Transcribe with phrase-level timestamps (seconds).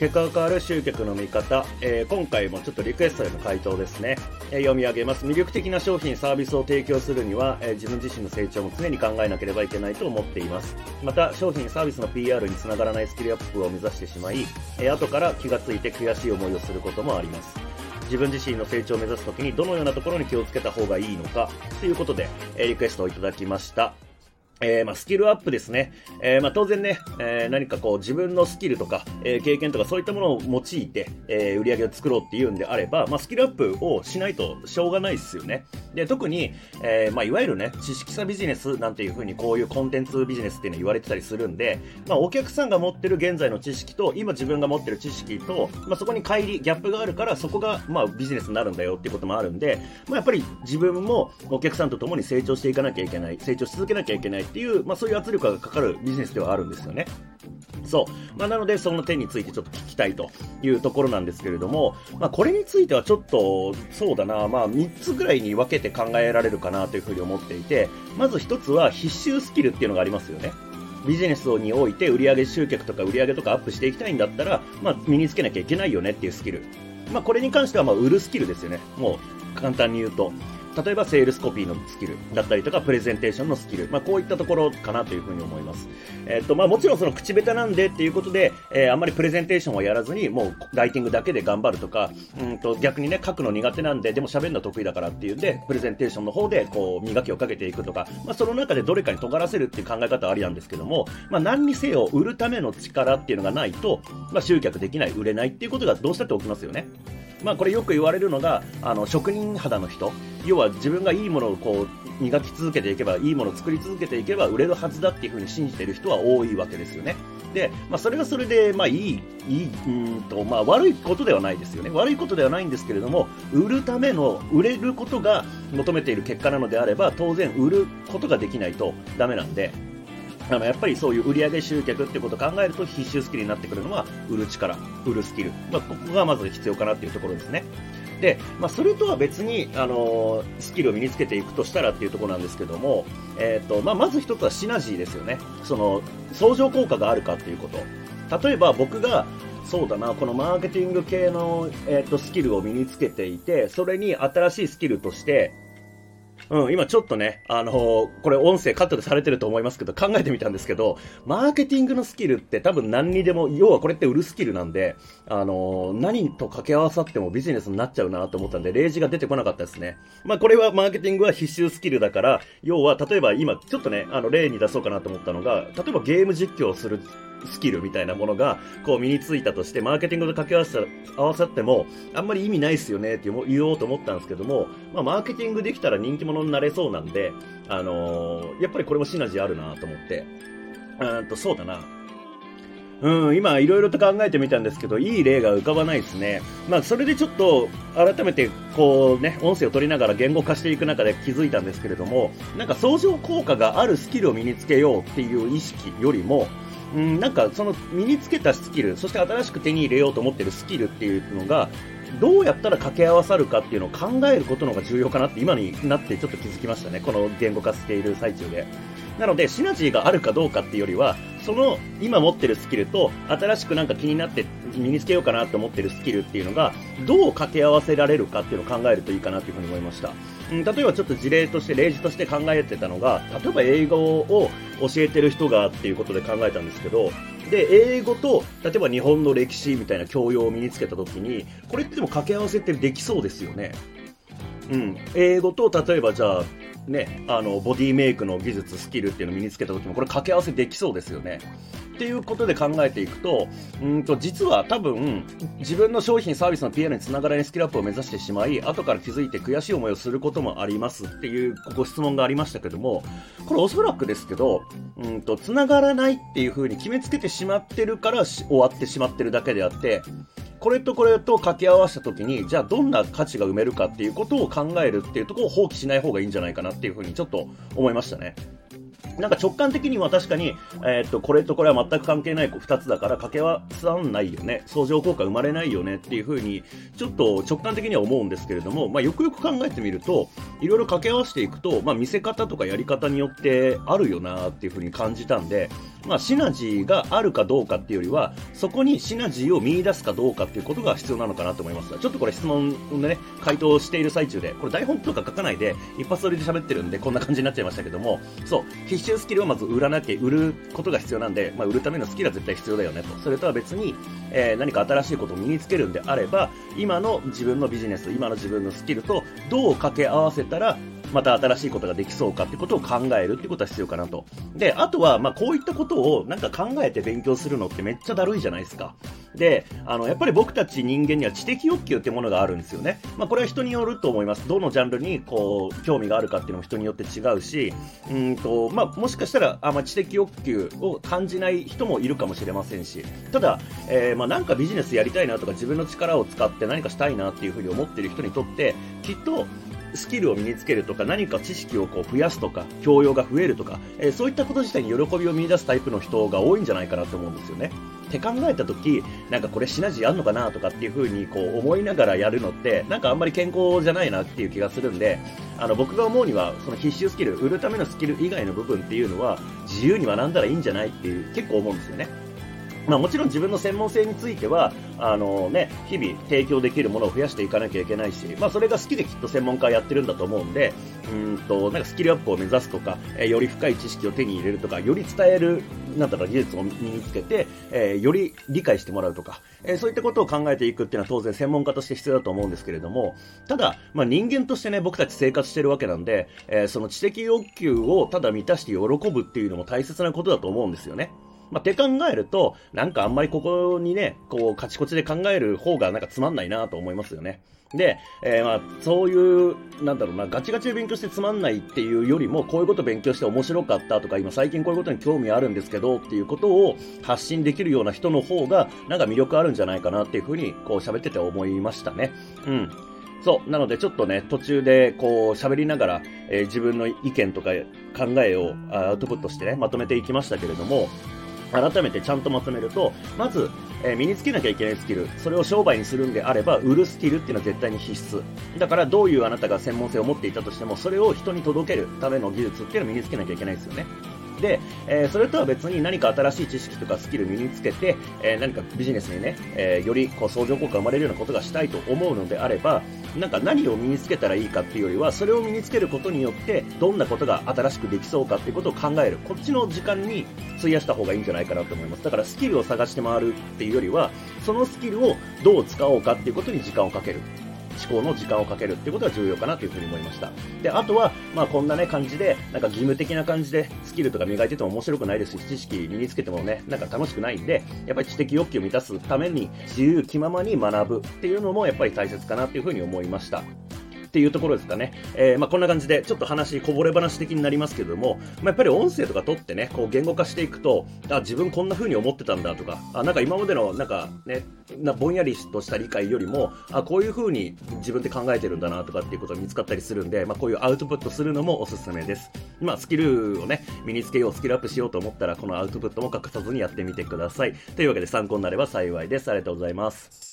[0.00, 4.16] 結果が変わる集客の見方、えー、今回もちょっとリクエストへの回答ですね、
[4.50, 5.26] えー、読み上げます。
[5.26, 10.74] 魅力的な商品サービスを提供するには、えー、自分自身の成長も常に考えなければいけないと思っています。
[11.02, 14.46] また商品サービスの PR につながらないスキルアップを目指してしまい、
[14.78, 17.54] え、後から気がついて悔しい思いをすることもあります。
[18.04, 23.92] 自分自身の成長を目指すときにどのようなところに気をつけた方がいいのかということで、えリクエストをいただきました。
[24.60, 25.92] えー、まあ、スキルアップですね。
[26.22, 35.64] えー、まあ、当然ね、えー、何かこう自分のスキルとか、え経験とかそういったものを用いて、え売り上げを作ろうっていうんであれば、まあ、スキルアップをしないとしょうがないですよね。
[35.94, 57.06] で、特に、えまあ、いわゆるね、知識差ビジネスなんていう風にこういうコンテンツビジネスっていうの言われてたりするんで、まあ、お客さんが持ってる現在の知識と、今自分が持ってる知識と、まあ、そこに乖離、ギャップがあるから、そこが、まあ、ビジネスになるんだよっていうこともあるんで、まあ、やっぱり自分もお客さんと共に成長していかなきゃいけない、成長し続けなきゃいけないっていう、まあ、そういう圧力がかかるビジネスではあるんですよね。
[57.84, 58.38] そう。
[58.38, 60.30] まあ、なので、その点についてちょっと聞きたいと
[60.62, 70.52] いうところなんですけれども、まあ、これについてはちょっと、そうだな、まあ、3つぐらいに分けて考えられるかなというふうに思っていて、まず1つは必修スキルっていうのがありますよね。
[71.06, 76.62] ビジネスにおいて売上集客とか売上とかアップしていきたいんだったら、まあ、身につけなきゃいけないよねっていうスキル。
[77.12, 78.80] まあ、これに関しては、ま、売るスキルですよね。
[78.96, 79.18] も
[79.56, 80.32] う、簡単に言うと。
[80.84, 85.88] 例えばセールスコピーのスキルだったりとか、プレゼンテーションのスキル、まあ、こういったところかなというふうに思います。
[86.26, 104.00] えっ、と、まあ、もちろんその口下手なんでっていうことで、えー、あんまりプレゼンテーションをやらずに、もうライティングだけで頑張るとか、うんと逆にね、書くの苦手なんで、でも喋るの得意だからっていうんで、プレゼンテーションの方でこう磨きをかけていくとか、まあ、その中でどれかに尖らせるっていう考え方はありなんですけども、まあ、何にせよ売るための力っていうのがないと、
[104.32, 106.86] まあ、集客できない、売れないっていうことがどうしたって起きますよね。
[107.42, 110.12] まあ、これよく言われるのがあの職人肌の人
[110.44, 117.16] 要は自分がいいものをこう磨き続けていけばいいものを作り続けていけば売れるはずだっていうふうに信じている人は多いわけですよね。
[117.54, 121.90] で、まあ、それはそれで、まあ、いい、いい、うんと、まあ、悪いことではないですよね。
[121.90, 129.72] 悪いことではないんですけれども、売るための、売れることが求めている結果なのであれば、当然、売ることができないとダメなんで、
[130.50, 137.62] あのやっぱりそういう売上集客ってことを考えると必修スキルになってくるのは売る力、売るスキル、まあ、ここがまず必要かなっていうところですね。
[138.20, 143.06] で、まあ、それとは別に、あの、スキルを身につけていくとしたらっていうところなんですけども、
[143.38, 145.38] えーとまあ、まず一つはシナジーですよね。
[145.64, 146.02] その
[146.32, 147.78] 相乗効果があるかっていうこと。
[148.48, 149.26] 例えば僕が
[149.64, 155.52] そうだな、このマーケティング系の、えーとスキルを身につけていて、それに新しいスキルとして、
[156.50, 164.96] うん、今ちょっとね、あのー、これ音声カットでされてると思いますけど、考えてみたんですけど、マーケティングのスキルって多分何にでも、要はこれって売るスキルなんで、
[165.28, 169.96] あのー、何と掛け合わさってもビジネスになっちゃうなと思ったんで、例示が出てこなかったですね。
[170.24, 177.00] まあこれはマーケティングは必修スキルだから、要は例えば今、ちょっとね、あの例に出そうかなと思ったのが、例えばゲーム実況をする
[177.46, 180.78] スキルみたいなものが、こう身についたとして、マーケティングと掛け合わせ
[181.16, 187.32] 合わさっても、あんまり意味ないっすよねって言おうと思ったんですけども、まあ、マーケティングできたら人気者になれそうなんで、
[187.68, 190.24] あのー、やっぱりこれもシナジーあるなと思って、
[191.00, 191.80] うんと、そうだな。
[193.02, 196.42] うん、今いろいろと考えてみたんですけど、いい例が浮かばないですね。
[196.68, 206.46] まあ、それでちょっと改めてこうね、音声を取りながら言語化していく中で気づいたんですけれども、なんか相乗効果があるスキルを身につけようっていう意識よりも、
[206.94, 211.68] うん、なんかその身につけたスキル、そして新しく手に入れようと思ってるスキルっていうのが、
[212.20, 217.00] どうやったら掛け合わさるかっていうのを考えることの方が重要かなって今になってちょっと気づきましたね。
[217.00, 218.66] この言語化している最中で。
[219.18, 221.16] なので、シナジーがあるかどうかっていうよりは、
[221.50, 226.72] その今持ってるスキルと新しくなんか気になって身につけようかなと思ってるスキルっていうのが、
[227.08, 230.12] どう掛け合わせられるかっていうのを考えるといいかなというふうに思いました。
[230.52, 237.10] うん、例えばちょっと事例として、例示として考えてたのが、例えば英語を教えてる人がっていうことで考えたんですけど、
[237.50, 243.72] で、英語と、例えば日本の歴史みたいな教養を身につけたときに、これってでも掛け合わせってできそうですよね。
[244.70, 244.96] うん。
[245.16, 246.44] 英語と、例えばじゃあ、
[246.86, 251.38] ね、あの、ボディメイクの技術、スキルっていうのを身につけた時も、これ掛け合わせできそうですよね。
[251.94, 253.46] っていうことで考えていくと、
[253.82, 255.24] うんと、実は多分、
[255.58, 263.04] 自分の商品、サービスの PR につながらないスキルアップを目指してしまい、後から気づいて悔しい思いをすることもありますっていうご質問がありましたけども、
[263.46, 264.62] これおそらくですけど、
[264.96, 270.00] うんと、つながらないっていう風に決めつけてしまってるから終わってしまってるだけであって、
[270.60, 278.34] これとこれと掛け合わせた時に、じゃあどんな価値が埋めるかっていうことを考えるっていうところを放棄しない方がいいんじゃないかなっていうふうにちょっと思いましたね。
[279.20, 286.62] なんか直感的には確かに、えー、っと、これとこれは全く関係ない2つだから掛け合わさないよね、相乗効果生まれないよねっていう風に、
[286.96, 290.28] ちょっと直感的には思うんですけれども、まあ、よくよく考えてみると、
[290.60, 295.68] いろいろ掛け合わせていくと、まあ、見せ方とかやり方によってあるよなっていう風に感じたんで、
[296.06, 301.98] まあ、シナジーがあるかどうかっていうよりは、そこにシナジーを見出すかどうかっていうことが必要なのかなと思います。
[301.98, 313.08] ちょっとこれ質問でね、回答している最中で、これ台本とか書かないで、一発撮りで喋ってるんで、こんな感じになっちゃいましたけども、そう、必修スキルをまず売らなきゃ、売ることが必要なんで、まあ、売るためのスキルは絶対必要だよねと。
[313.18, 313.94] それとは別に、
[314.30, 320.78] えー、何か新しいことを身につけるんであれば、今の自分のビジネス、今の自分のスキルとどう掛け合わせたら、
[321.12, 324.24] また新しいことができそうかってことを考えるってことは必要かなと。
[324.54, 328.94] で、あとは、まあ、こういったことをなんか考えて勉強するのってめっちゃだるいじゃないですか。
[329.34, 333.00] で、あの、やっぱり僕たち人間には知的欲求っていうものがあるんですよね。
[333.16, 334.46] まあ、これは人によると思います。
[334.48, 337.72] どのジャンルに、こう、興味があるかっていうのも人によって違うし、
[338.10, 349.46] うんと、まあ、もしかしたら、あ、まあ、知的欲求を感じない人もいるかもしれませんし、ただ、えー、まあ、なんかビジネスやりたいなとか、自分の力を使って何かしたいなっていうふうに思ってる人にとって、きっと、
[349.94, 357.70] スキルを身につけるとか何か知識をこう増やすとか教養が増えるとか、えー、そういったこと自体に喜びを見出すタイプの人が多いんじゃないかなと思うんですよね。
[358.08, 365.20] って考えた時なんかこれシナジーあんのかなとかっていう風にこう思いながらやるのってなんかあんまり健康じゃないなっていう気がするんで
[365.58, 372.29] あの僕が思うにはその必修スキル売るためのスキル以外の部分っていうのは自由に学んだらいいんじゃないっていう結構思うんですよね。
[372.86, 380.72] まあ、もちろん自分の専門性についてはあの、ね、日々提供できるものを増やしていかなきゃいけないし、まあ、それが好きできっと専門家やってるんだと思うんで
[381.12, 385.62] うんとなんかスキルアップを目指すとか、え、より深い知識を手に入れるとかより伝える
[385.96, 393.16] なんだろう技術を身につけて、えー、より理解してもらうとか、えー、そういったことを考えていくっていうのは当然専門家として必要だと思うんですけれども
[393.48, 401.10] ただ、まあ、人間としてね僕たち生活してるわけなんで、えその知的欲求をただ満たして喜ぶっていうのも大切なことだと思うんですよね。
[401.50, 407.40] まあ、って考えると、なんかあんまりここにね、こう、カチコチで考える方がなんかつまんないなと思いますよね。
[407.74, 409.54] で、えー、まあ、そういう、
[409.84, 422.12] なんだろうな、ガチガチで勉強してつまんないっていうよりも、こういうこと勉強して面白かったとか、今最近こういうことに興味あるんですけどっていうことを発信できるような人の方が、なんか魅力あるんじゃないかなっていうふうに、こう喋ってて思いましたね。
[422.46, 422.70] うん。
[423.22, 423.50] そう。
[423.50, 427.50] なので、ちょっとね、途中で、こう、喋りながら、えー、自分の意見とか
[427.96, 430.88] 考えをアウトプットしてね、まとめていきましたけれども、
[431.52, 433.50] 改めてちゃんとまとめると、まず、
[433.82, 438.22] えー、身につけなきゃいけないスキル、それを商売にするんであれば、売るスキルっていうのは絶対に必須。
[438.58, 443.86] だから、どういうあなたが専門性を持っていたとしても、それを人に届けるための技術っていうのを身につけなきゃいけないですよね。
[444.40, 452.82] で、えー、それとは別に何か新しい知識とかスキル身につけて、えー、何かビジネスにね、え、よりこう相乗効果が生まれるようなことがしたいと思うのであれば、
[453.16, 459.18] なんか何を身につけたらいいかっていうよりは、それを身につけることによって、どんなことが新しくできそうかっていうことを考える。
[459.24, 460.26] こっちの時間に
[460.58, 462.04] 費やした方がいいんじゃないかなと思います。
[462.04, 464.10] だからスキルを探して回るっていうよりは、
[464.44, 467.20] そのスキルをどう使おうかっていうことに時間をかける。
[467.88, 470.30] 思考の時間をかけるっていうことが重要かなというふうに思いました。
[470.62, 483.42] で、あとは、まあこんなね、感じで、なんか義務的な感じでスキルとか磨いてても面白くないですし、知識身につけてもね、なんか楽しくないんで、やっぱり知的欲求を満たすために自由気ままに学ぶっていうのもやっぱり大切かなというふうに思いました。
[484.10, 484.92] っていうところですかね。
[485.14, 494.44] えー、まあ、こんな感じで、ちょっと話、こぼれ話的になりますけども、まあ、やっぱり音声とか取ってね、こう言語化していくと、あ、自分こんな風に思ってたんだとか、あ、なんか今までの、なんかね、
[494.78, 502.30] なぼんやりとした理解よりも、あ、こういう風に自分で考えてるんだなとかっていうことが見つかったりするんで、まあ、こういうアウトプットするのもおすすめです。
[502.60, 507.54] まあ、スキルをね、身につけよう、スキルアップしようと思ったら、このアウトプットも欠かさずにやってみてください。
[507.76, 509.30] というわけで参考になれば幸いです。
[509.30, 510.29] ありがとうございます。